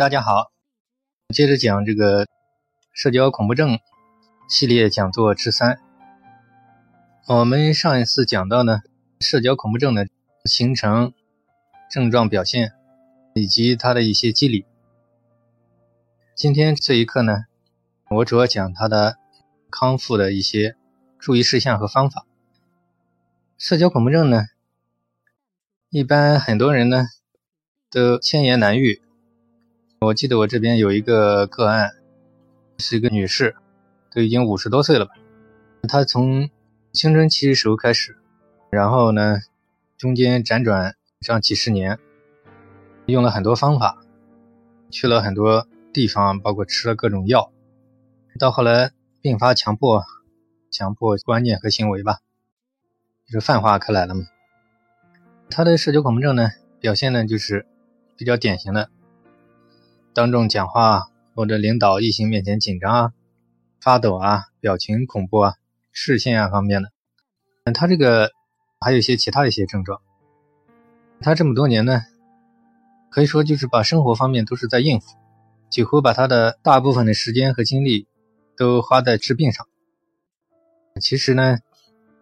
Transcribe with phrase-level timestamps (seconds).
[0.00, 0.50] 大家好，
[1.28, 2.26] 接着讲这个
[2.90, 3.78] 社交恐怖症
[4.48, 5.78] 系列讲座之三。
[7.26, 8.80] 我们上一次讲到呢，
[9.20, 10.08] 社交恐怖症的
[10.46, 11.12] 形成、
[11.90, 12.72] 症状表现
[13.34, 14.64] 以及它的一些机理。
[16.34, 17.44] 今天这一课呢，
[18.08, 19.18] 我主要讲它的
[19.70, 20.76] 康复的一些
[21.18, 22.24] 注意事项和方法。
[23.58, 24.46] 社交恐怖症呢，
[25.90, 27.04] 一般很多人呢
[27.90, 29.02] 都千言难愈。
[30.02, 31.90] 我记得我这边有一个个案，
[32.78, 33.54] 是一个女士，
[34.10, 35.12] 都已经五十多岁了吧。
[35.86, 36.48] 她从
[36.90, 38.16] 青春期时候开始，
[38.70, 39.40] 然后呢，
[39.98, 41.98] 中间辗转上几十年，
[43.04, 43.98] 用了很多方法，
[44.90, 47.52] 去了很多地方，包括吃了各种药，
[48.38, 50.02] 到后来并发强迫、
[50.70, 52.20] 强迫观念和行为吧，
[53.26, 54.22] 就是泛化开来了嘛。
[55.50, 56.48] 她的社交恐怖症呢，
[56.80, 57.66] 表现呢就是
[58.16, 58.88] 比较典型的。
[60.12, 63.12] 当众讲话或者领导异性面前紧张啊、
[63.80, 65.54] 发抖啊、表情恐怖啊、
[65.92, 66.90] 视线啊方面的，
[67.64, 68.32] 嗯，他这个
[68.80, 70.00] 还有一些其他的一些症状。
[71.20, 72.02] 他这么多年呢，
[73.10, 75.16] 可以说就是把生活方面都是在应付，
[75.70, 78.08] 几乎把他的大部分的时间和精力
[78.56, 79.66] 都花在治病上。
[81.00, 81.58] 其实呢，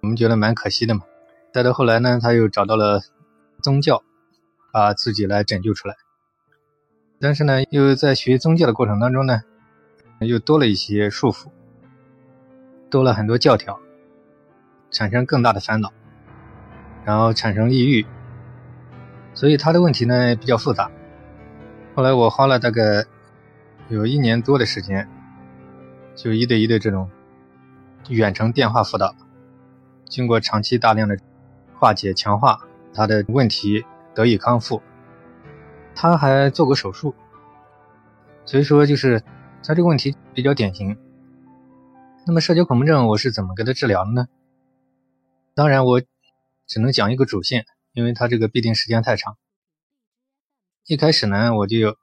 [0.02, 1.02] 我们觉得蛮可惜的嘛。
[1.54, 3.00] 再到后来呢，他又找到了
[3.62, 4.02] 宗教，
[4.72, 5.94] 把自己来拯救出来。
[7.20, 9.42] 但是呢，又在学宗教的过程当中呢，
[10.20, 11.48] 又多了一些束缚，
[12.88, 13.80] 多了很多教条，
[14.92, 15.92] 产生更大的烦恼，
[17.04, 18.06] 然后产生抑郁，
[19.34, 20.90] 所以他的问题呢比较复杂。
[21.96, 23.04] 后来我花了大概
[23.88, 25.08] 有一年多的时间，
[26.14, 27.10] 就一对一的这种
[28.10, 29.12] 远程电话辅导，
[30.08, 31.18] 经过长期大量的
[31.74, 32.60] 化解、强化，
[32.94, 34.80] 他的问题得以康复。
[36.00, 37.12] 他还做过手术，
[38.46, 39.20] 所以说就是
[39.64, 40.96] 他这个问题比较典型。
[42.24, 44.28] 那么社交恐怖症我是怎么给他治疗的呢？
[45.56, 46.00] 当然我
[46.68, 49.36] 只能讲一个主线，因为他这个必定时间太长。
[50.86, 51.96] 一开始呢，我就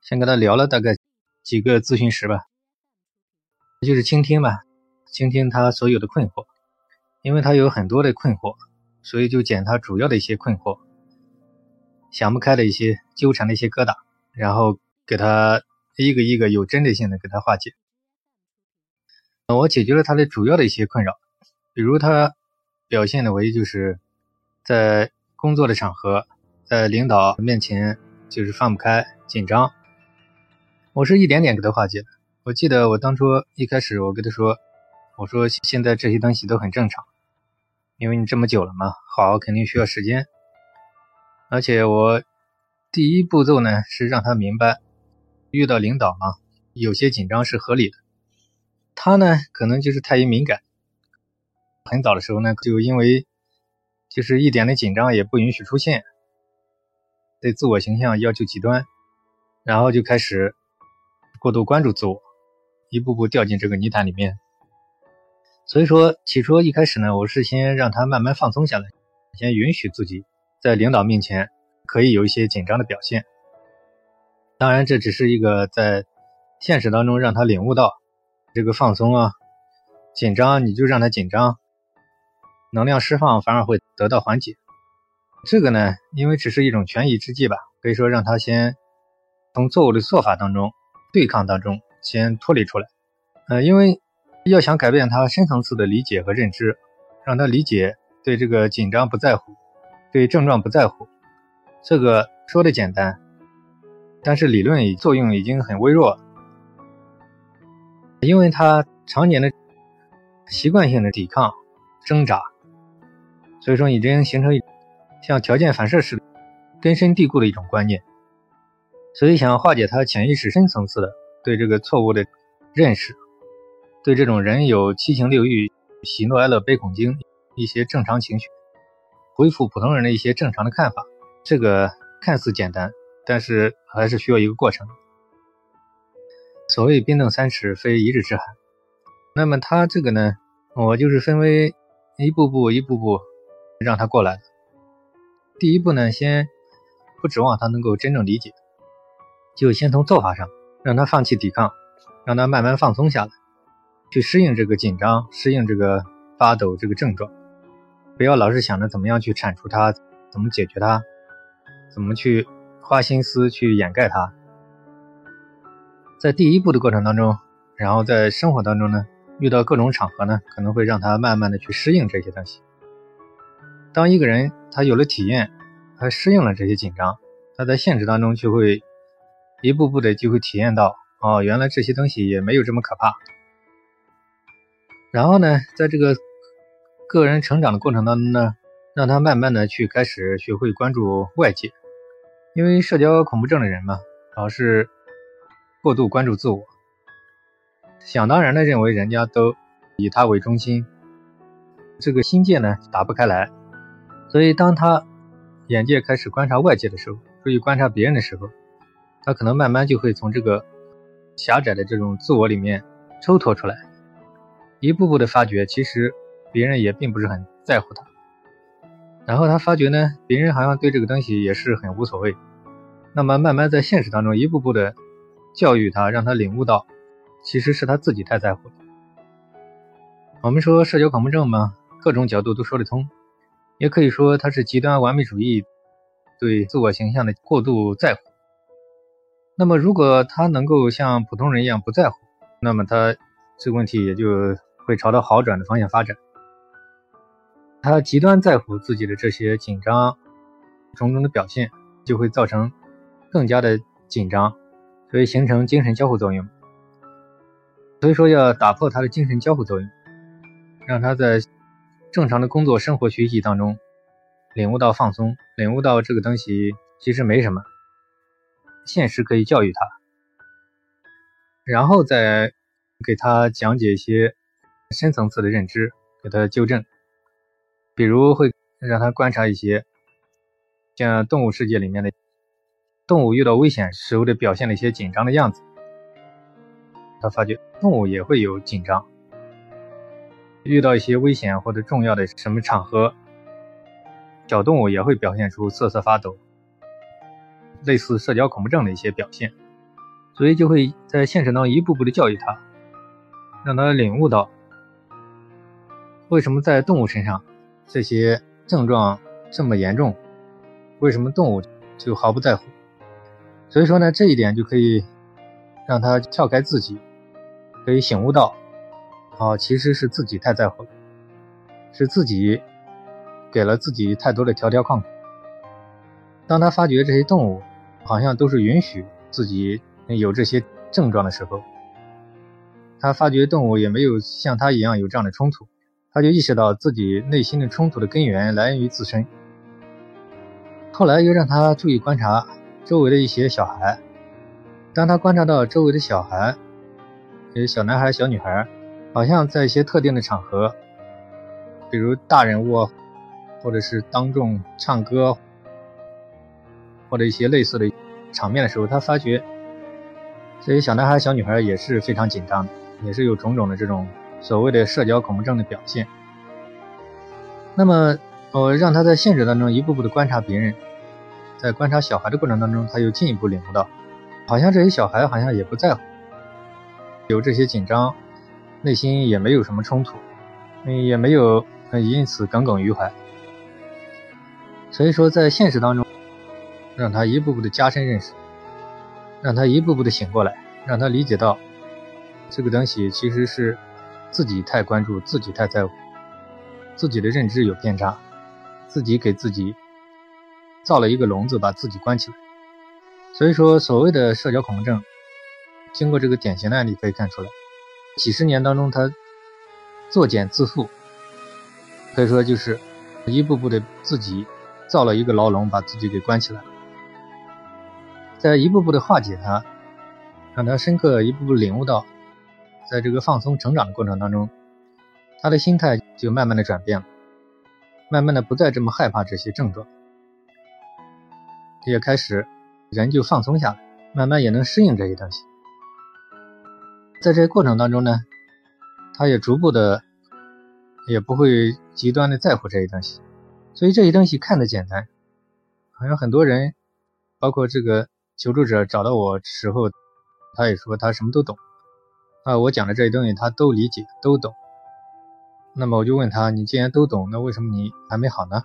[0.00, 0.96] 先跟他聊了大概
[1.42, 2.44] 几个咨询时吧，
[3.80, 4.60] 就是倾听吧，
[5.10, 6.46] 倾听他所有的困惑，
[7.22, 8.54] 因为他有很多的困惑，
[9.02, 10.78] 所以就捡他主要的一些困惑。
[12.10, 13.94] 想不开的一些纠缠的一些疙瘩，
[14.32, 15.62] 然后给他
[15.96, 17.74] 一个一个有针对性的给他化解。
[19.46, 21.18] 我解决了他的主要的一些困扰，
[21.72, 22.34] 比如他
[22.88, 23.98] 表现的为就是
[24.64, 26.26] 在工作的场合，
[26.64, 29.72] 在领导面前就是放不开、紧张。
[30.92, 32.06] 我是一点点给他化解的。
[32.42, 34.56] 我记得我当初一开始我跟他说，
[35.16, 37.04] 我说现在这些东西都很正常，
[37.96, 40.26] 因为你这么久了嘛，好肯定需要时间。
[41.50, 42.22] 而且我
[42.92, 44.78] 第一步骤呢是让他明白，
[45.50, 46.36] 遇到领导嘛，
[46.74, 47.98] 有些紧张是合理的。
[48.94, 50.60] 他呢可能就是太于敏感，
[51.84, 53.26] 很早的时候呢就因为
[54.08, 56.04] 就是一点的紧张也不允许出现，
[57.40, 58.84] 对自我形象要求极端，
[59.64, 60.54] 然后就开始
[61.40, 62.22] 过度关注自我，
[62.90, 64.38] 一步步掉进这个泥潭里面。
[65.66, 68.88] 所以说起初一开始呢，我是先让他慢慢放松下来，
[69.36, 70.24] 先允许自己。
[70.60, 71.48] 在领导面前
[71.86, 73.24] 可以有一些紧张的表现，
[74.58, 76.04] 当然这只是一个在
[76.60, 77.94] 现实当中让他领悟到
[78.54, 79.32] 这个放松啊，
[80.14, 81.58] 紧张你就让他紧张，
[82.72, 84.56] 能量释放反而会得到缓解。
[85.46, 88.76] 这个呢，因为只是一种权宜之计吧，可以说让他先
[89.54, 90.72] 从错误的做法当中
[91.10, 92.86] 对抗当中先脱离出来。
[93.48, 94.02] 呃，因为
[94.44, 96.76] 要想改变他深层次的理解和认知，
[97.24, 99.54] 让他理解对这个紧张不在乎。
[100.12, 101.08] 对症状不在乎，
[101.84, 103.20] 这个说的简单，
[104.22, 106.18] 但是理论作用已经很微弱，
[108.20, 109.52] 因为他常年的
[110.46, 111.52] 习惯性的抵抗、
[112.04, 112.42] 挣扎，
[113.60, 114.52] 所以说已经形成
[115.22, 116.22] 像条件反射似的
[116.82, 118.02] 根深蒂固的一种观念，
[119.14, 121.12] 所以想化解他潜意识深层次的
[121.44, 122.26] 对这个错误的
[122.74, 123.14] 认识，
[124.02, 125.70] 对这种人有七情六欲、
[126.02, 127.16] 喜怒哀乐悲恐惊
[127.54, 128.48] 一些正常情绪。
[129.34, 131.06] 恢复普通人的一些正常的看法，
[131.44, 131.90] 这个
[132.20, 132.92] 看似简单，
[133.26, 134.86] 但是还是需要一个过程。
[136.68, 138.44] 所谓冰冻三尺，非一日之寒。
[139.34, 140.34] 那么他这个呢，
[140.76, 141.74] 我就是分为
[142.18, 143.18] 一步步、一步步
[143.78, 144.40] 让他过来。
[145.58, 146.48] 第一步呢，先
[147.20, 148.52] 不指望他能够真正理解，
[149.56, 150.48] 就先从做法上
[150.82, 151.72] 让他放弃抵抗，
[152.24, 153.30] 让他慢慢放松下来，
[154.12, 156.04] 去适应这个紧张，适应这个
[156.38, 157.32] 发抖这个症状。
[158.20, 159.94] 不要老是想着怎么样去铲除它，
[160.30, 161.02] 怎么解决它，
[161.90, 162.46] 怎么去
[162.82, 164.34] 花心思去掩盖它，
[166.20, 167.38] 在第一步的过程当中，
[167.76, 169.06] 然后在生活当中呢，
[169.38, 172.60] 遇到各种场合呢，可能会让他慢慢的去适应这些东西。
[173.94, 175.50] 当一个人他有了体验，
[175.96, 177.16] 他适应了这些紧张，
[177.56, 178.82] 他在现实当中就会
[179.62, 183.14] 一步步的就会体验到，哦，原来这些东西也没有这么可怕。
[185.10, 186.14] 然后呢，在这个
[187.12, 188.54] 个人成长的过程当中呢，
[188.94, 191.72] 让他慢慢的去开始学会关注外界，
[192.54, 193.98] 因为社交恐怖症的人嘛，
[194.36, 194.88] 老是
[195.82, 196.62] 过度关注自我，
[197.98, 199.56] 想当然的认为人家都
[199.96, 200.86] 以他为中心，
[201.98, 203.50] 这个心界呢打不开来，
[204.28, 205.04] 所以当他
[205.66, 208.50] 眼界开始观察外界的时候，注意观察别人的时候，
[209.24, 210.64] 他可能慢慢就会从这个
[211.36, 212.84] 狭窄的这种自我里面
[213.20, 213.74] 抽脱出来。
[214.78, 216.14] 一步步的发觉，其实
[216.52, 218.04] 别人也并不是很在乎他。
[219.26, 222.36] 然后他发觉呢，别人好像对这个东西也是很无所谓。
[223.12, 224.94] 那么慢慢在现实当中，一步步的
[225.54, 226.86] 教育他，让他领悟到，
[227.42, 228.74] 其实是他自己太在乎了。
[230.42, 233.08] 我们说社交恐怖症嘛，各种角度都说得通，
[233.78, 235.64] 也可以说他是极端完美主义，
[236.40, 238.20] 对自我形象的过度在乎。
[239.56, 242.16] 那么如果他能够像普通人一样不在乎，
[242.60, 243.14] 那么他
[243.58, 244.56] 这个问题也就。
[244.86, 246.16] 会朝着好转的方向发展。
[247.82, 250.18] 他极端在乎自己的这些紧张
[250.94, 251.70] 种种的表现，
[252.04, 252.72] 就会造成
[253.30, 253.78] 更加的
[254.08, 254.56] 紧张，
[255.10, 256.48] 所以形成精神交互作用。
[258.00, 259.88] 所以说要打破他的精神交互作用，
[260.86, 261.40] 让他在
[262.12, 263.78] 正常的工作、生活、学习当中
[264.54, 267.62] 领悟到放松，领悟到这个东西其实没什么，
[268.86, 269.86] 现实可以教育他，
[271.64, 272.52] 然后再
[273.04, 274.34] 给他讲解一些。
[274.92, 276.84] 深层次的认知，给他纠正，
[278.00, 279.84] 比如会让他观察一些
[280.96, 282.10] 像动物世界里面的
[283.06, 285.60] 动物遇到危险时候的表现的一些紧张的样子。
[287.20, 289.06] 他发觉动物也会有紧张，
[290.62, 293.12] 遇到一些危险或者重要的什么场合，
[294.46, 296.38] 小动物也会表现出瑟瑟发抖，
[297.84, 299.52] 类似社交恐怖症的一些表现。
[300.32, 302.58] 所以就会在现实当中一步步的教育他，
[303.62, 304.48] 让他领悟到。
[306.30, 307.44] 为什么在动物身上
[307.92, 309.18] 这些症状
[309.50, 310.14] 这么严重？
[311.00, 311.60] 为什么动物
[311.98, 312.62] 就毫不在乎？
[313.68, 315.04] 所以说呢，这一点就可以
[315.88, 316.96] 让他跳开自己，
[317.84, 318.54] 可以醒悟到，
[319.38, 320.88] 哦，其实是自己太在乎了，
[321.92, 322.62] 是自己
[323.50, 325.12] 给了自己太多的条条框框。
[326.46, 327.60] 当他发觉这些动物
[328.04, 331.60] 好像都是允许自己有这些症状的时候，
[333.00, 335.66] 他发觉动物也没有像他一样有这样的冲突。
[336.12, 339.24] 他就意识到自己内心的冲突的根源来源于自身。
[340.92, 342.44] 后来又让他注意观察
[342.84, 343.98] 周围的一些小孩。
[344.92, 346.56] 当他观察到周围的小孩，
[347.54, 348.66] 有小男孩、小女孩，
[349.14, 350.74] 好像在一些特定的场合，
[351.92, 352.88] 比如大人物，
[353.62, 355.38] 或者是当众唱歌，
[357.08, 357.88] 或者一些类似的
[358.32, 359.40] 场面的时候，他发觉
[360.60, 362.66] 这些小男孩、小女孩也是非常紧张，
[363.04, 364.08] 也是有种种的这种。
[364.40, 366.06] 所谓的社交恐怖症的表现。
[367.76, 368.18] 那么，
[368.50, 370.74] 我让他在现实当中一步步的观察别人，
[371.56, 373.88] 在观察小孩的过程当中，他又进一步领悟到，
[374.46, 376.00] 好像这些小孩好像也不在乎，
[377.28, 378.14] 有这些紧张，
[378.82, 380.16] 内心也没有什么冲突，
[380.84, 383.10] 嗯也没有因此耿耿于怀。
[384.90, 386.04] 所以说，在现实当中，
[386.96, 388.32] 让他一步步的加深认识，
[389.42, 390.56] 让他一步步的醒过来，
[390.86, 391.56] 让他理解到，
[392.50, 393.78] 这个东西其实是。
[394.30, 395.92] 自己太关注，自己太在乎，
[396.96, 398.18] 自己的认知有偏差，
[398.86, 399.74] 自己给自己
[400.82, 402.36] 造了一个笼子，把自己关起来。
[403.34, 405.02] 所以说，所谓的社交恐惧症，
[405.92, 407.48] 经过这个典型的案例可以看出来，
[408.16, 409.12] 几十年当中他
[410.10, 410.88] 作茧自缚，
[412.14, 412.78] 可以说就是
[413.26, 414.46] 一步步的自己
[414.88, 416.60] 造了一个牢笼，把自己给关起来，
[418.38, 419.64] 在一步步的化解它，
[420.54, 422.04] 让他深刻一步步领悟到。
[422.90, 424.50] 在这个放松成长的过程当中，
[425.40, 427.06] 他的心态就慢慢的转变了，
[428.10, 429.86] 慢慢的不再这么害怕这些症状，
[431.86, 432.48] 也开始
[432.90, 433.80] 人就放松下来，
[434.12, 435.44] 慢慢也能适应这些东西。
[437.22, 438.24] 在这个过程当中呢，
[439.14, 440.02] 他也逐步的
[441.06, 443.20] 也不会极端的在乎这些东西，
[443.72, 445.06] 所以这些东西看的简单，
[445.92, 446.74] 好像很多人，
[447.38, 449.90] 包括这个求助者找到我时候，
[450.56, 451.56] 他也说他什么都懂。
[452.50, 454.54] 啊，我讲的这些东西他都理解都懂，
[455.72, 458.64] 那么我就问他，你既然都懂，那为什么你还没好呢？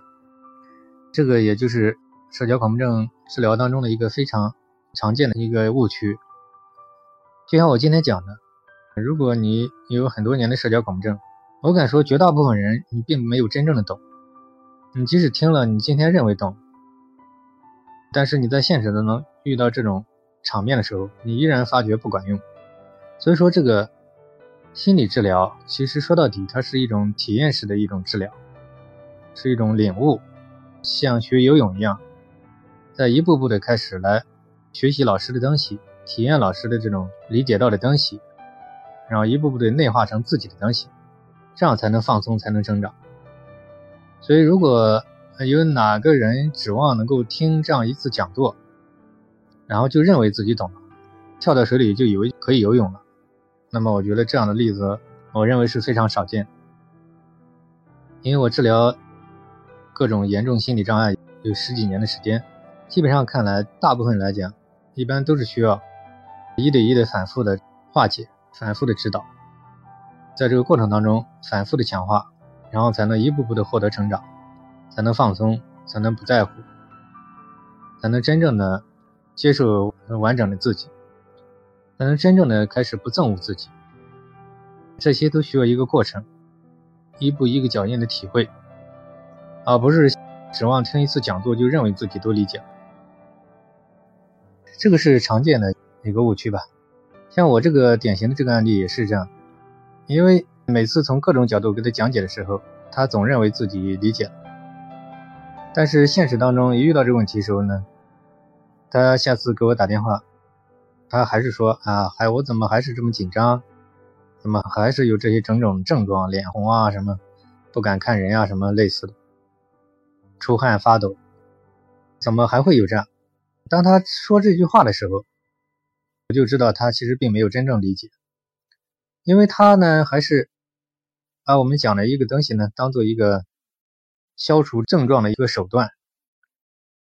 [1.12, 1.96] 这个也就是
[2.32, 4.56] 社交恐怖症治疗当中的一个非常
[4.92, 6.18] 常见的一个误区。
[7.48, 8.38] 就像我今天讲的，
[9.00, 11.20] 如果你有很多年的社交恐怖症，
[11.62, 14.00] 我敢说绝大部分人你并没有真正的懂。
[14.96, 16.56] 你即使听了，你今天认为懂，
[18.12, 20.06] 但是你在现实当中遇到这种
[20.42, 22.40] 场面的时候，你依然发觉不管用。
[23.18, 23.90] 所以说，这个
[24.74, 28.30] 心理治疗其实说到底，它是一种体验式的一种治疗，
[29.34, 30.20] 是一种领悟，
[30.82, 31.98] 像学游泳一样，
[32.92, 34.22] 在一步步的开始来
[34.72, 38.20] 学习老师的东西，体验老师的这种理解到的东西，
[39.08, 40.88] 然后一步步的内化成自己的东西，
[41.54, 42.94] 这样才能放松，才能成长。
[44.20, 45.02] 所以，如果
[45.38, 48.56] 有哪个人指望能够听这样一次讲座，
[49.66, 50.80] 然后就认为自己懂了，
[51.40, 53.00] 跳到水里就以为可以游泳了。
[53.76, 54.98] 那么我觉得这样的例子，
[55.32, 56.46] 我认为是非常少见。
[58.22, 58.96] 因为我治疗
[59.92, 62.42] 各种严重心理障碍有十几年的时间，
[62.88, 64.54] 基本上看来，大部分来讲，
[64.94, 65.82] 一般都是需要
[66.56, 67.60] 一对一的反复的
[67.92, 69.26] 化解、反复的指导，
[70.34, 72.32] 在这个过程当中反复的强化，
[72.70, 74.24] 然后才能一步步的获得成长，
[74.88, 76.50] 才能放松，才能不在乎，
[78.00, 78.82] 才能真正的
[79.34, 80.88] 接受完整的自己。
[81.98, 83.70] 才能真正的开始不憎恶自己，
[84.98, 86.24] 这些都需要一个过程，
[87.18, 88.50] 一步一个脚印的体会，
[89.64, 90.10] 而不是
[90.52, 92.64] 指望听一次讲座就认为自己都理解了。
[94.78, 95.72] 这个是常见的
[96.02, 96.60] 一个误区吧？
[97.30, 99.28] 像我这个典型的这个案例也是这样，
[100.06, 102.60] 因为每次从各种角度给他讲解的时候，
[102.92, 104.32] 他总认为自己理解了，
[105.74, 107.86] 但是现实当中一遇到这个问题的时候呢，
[108.90, 110.22] 他下次给我打电话。
[111.08, 113.62] 他还是说啊，还我怎么还是这么紧张？
[114.38, 117.18] 怎么还是有这些种种症状，脸红啊什么，
[117.72, 119.14] 不敢看人啊什么类似的，
[120.38, 121.16] 出汗发抖，
[122.20, 123.08] 怎么还会有这样？
[123.68, 125.24] 当他说这句话的时候，
[126.28, 128.08] 我就知道他其实并没有真正理解，
[129.24, 130.48] 因为他呢还是
[131.44, 133.44] 把我们讲的一个东西呢当做一个
[134.36, 135.90] 消除症状的一个手段，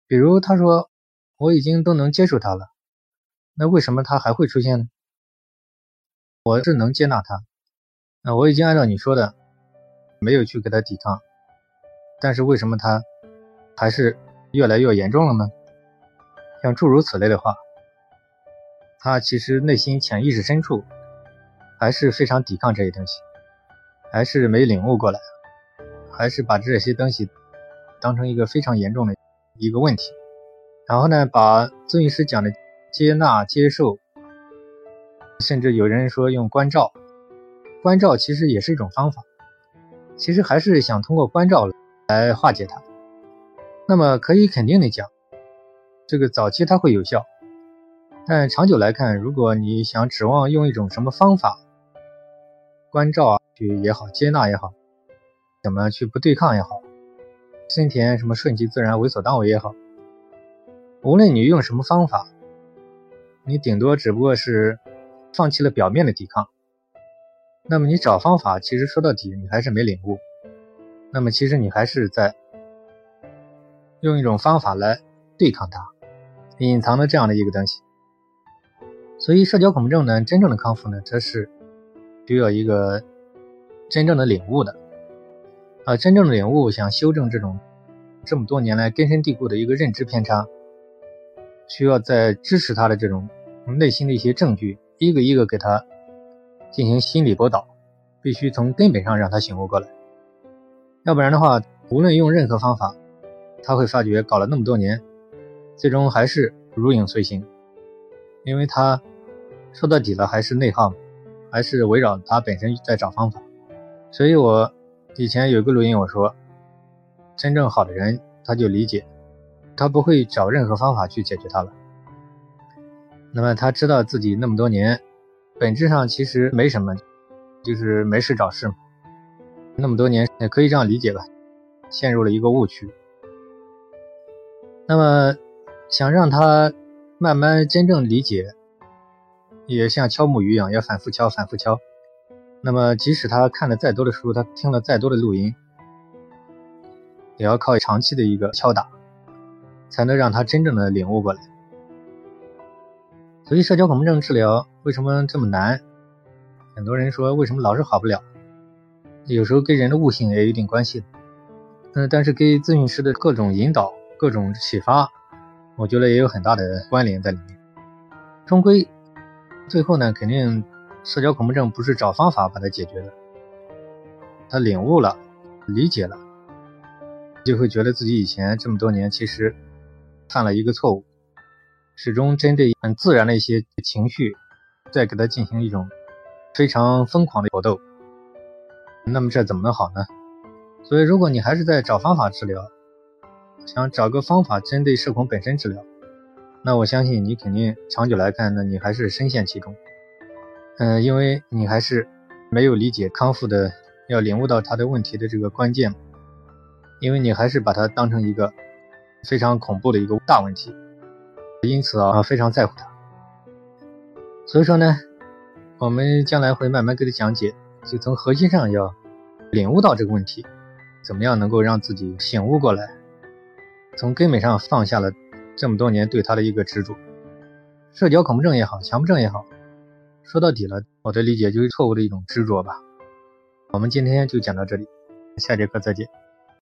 [0.06, 0.88] 比如他说
[1.36, 2.73] 我已经都能接受他了。
[3.56, 4.86] 那为什么它还会出现呢？
[6.42, 7.44] 我是能接纳它，
[8.20, 9.36] 那我已经按照你说的，
[10.18, 11.20] 没有去给它抵抗，
[12.20, 13.04] 但是为什么它
[13.76, 14.18] 还是
[14.50, 15.48] 越来越严重了呢？
[16.64, 17.54] 像诸如此类的话，
[18.98, 20.82] 他其实内心潜意识深处
[21.78, 23.20] 还是非常抵抗这些东西，
[24.10, 25.20] 还是没领悟过来，
[26.10, 27.30] 还是把这些东西
[28.00, 29.14] 当成一个非常严重的
[29.60, 30.10] 一个问题，
[30.88, 32.50] 然后呢，把咨询师讲的。
[32.94, 33.98] 接纳、接受，
[35.40, 36.92] 甚至有人说用关照，
[37.82, 39.24] 关照其实也是一种方法，
[40.16, 41.68] 其实还是想通过关照
[42.06, 42.80] 来化解它。
[43.88, 45.08] 那么可以肯定的讲，
[46.06, 47.24] 这个早期它会有效，
[48.28, 51.58] 但长久来看，如果你想指望用一种什么方法，
[52.92, 54.72] 关照啊去也好，接纳也好，
[55.64, 56.80] 怎么去不对抗也好，
[57.68, 59.74] 森田什么顺其自然、为所当为也好，
[61.02, 62.28] 无论你用什么方法。
[63.46, 64.78] 你顶多只不过是
[65.34, 66.48] 放弃了表面的抵抗，
[67.68, 70.18] 那么你找方法，其实说到底你还是没领悟，
[71.10, 72.34] 那么其实你还是在
[74.00, 75.00] 用一种方法来
[75.36, 75.86] 对抗它，
[76.56, 77.82] 隐藏的这样的一个东西。
[79.18, 81.50] 所以社交恐怖症呢，真正的康复呢，它是
[82.26, 83.02] 需要一个
[83.90, 84.74] 真正的领悟的，
[85.84, 87.58] 啊，真正的领悟，想修正这种
[88.24, 90.46] 这么多年来根深蒂固的一个认知偏差。
[91.66, 93.26] 需要在支持他的这种
[93.72, 95.84] 内心的一些证据，一个一个给他
[96.70, 97.66] 进行心理驳倒，
[98.20, 99.88] 必须从根本上让他醒悟过来。
[101.04, 102.94] 要不然的话，无论用任何方法，
[103.62, 105.00] 他会发觉搞了那么多年，
[105.76, 107.44] 最终还是如影随形，
[108.44, 109.00] 因为他
[109.72, 110.92] 说到底了还是内耗，
[111.50, 113.42] 还是围绕他本身在找方法。
[114.10, 114.72] 所以我
[115.16, 116.34] 以前有一个录音，我说，
[117.36, 119.04] 真正好的人他就理解。
[119.76, 121.72] 他不会找任何方法去解决它了。
[123.34, 125.00] 那么他知道自己那么多年，
[125.58, 126.94] 本质上其实没什么，
[127.64, 128.74] 就是没事找事嘛。
[129.74, 131.24] 那么多年也可以这样理解吧，
[131.90, 132.88] 陷入了一个误区。
[134.86, 135.36] 那么
[135.88, 136.72] 想让他
[137.18, 138.54] 慢慢真正理解，
[139.66, 141.78] 也像敲木鱼一样，要反复敲，反复敲。
[142.60, 145.54] 那么即使他看了再多的书，他听了再多的录音，
[147.36, 148.88] 也要靠长期的一个敲打。
[149.90, 151.40] 才能让他真正的领悟过来。
[153.46, 155.78] 所以，社交恐怖症治疗为什么这么难？
[156.74, 158.22] 很多人说，为什么老是好不了？
[159.26, 161.04] 有时候跟人的悟性也有一定关系。
[161.92, 165.10] 嗯，但是跟咨询师的各种引导、各种启发，
[165.76, 167.58] 我觉得也有很大的关联在里面。
[168.46, 168.88] 终归，
[169.68, 170.64] 最后呢，肯定
[171.04, 173.12] 社交恐怖症不是找方法把它解决的，
[174.48, 175.18] 他领悟了，
[175.66, 176.16] 理解了，
[177.44, 179.54] 就会觉得自己以前这么多年其实
[180.30, 181.04] 犯了一个错误，
[181.96, 184.36] 始终针对很自然的一些情绪，
[184.90, 185.88] 在给他进行一种
[186.54, 187.80] 非常疯狂的搏斗，
[189.04, 190.04] 那么这怎么能好呢？
[190.82, 192.70] 所以，如果你还是在找方法治疗，
[193.64, 195.84] 想找个方法针对社恐本身治疗。
[196.62, 199.74] 那我相信你肯定长久来看，那你还是深陷其中。
[200.78, 202.08] 嗯，因为你还是
[202.50, 203.72] 没有理解康复的
[204.08, 205.94] 要领悟到他的问题的这个关键，
[207.00, 208.52] 因为你还是把它当成一个
[209.28, 210.74] 非常恐怖的一个大问题，
[211.64, 212.86] 因此啊非常在乎他。
[214.46, 214.96] 所以说呢，
[215.78, 217.54] 我们将来会慢慢给他讲解，
[217.84, 218.94] 就从核心上要
[219.50, 220.44] 领悟到这个问题，
[221.04, 222.88] 怎么样能够让自己醒悟过来，
[223.96, 225.10] 从根本上放下了。
[225.56, 226.96] 这么多年对他的一个执着，
[227.92, 229.46] 社交恐怖症也好，强迫症也好，
[230.24, 232.82] 说到底了，我的理解就是错误的一种执着吧。
[233.70, 234.88] 我们今天就讲到这里，
[235.36, 236.23] 下节课再见。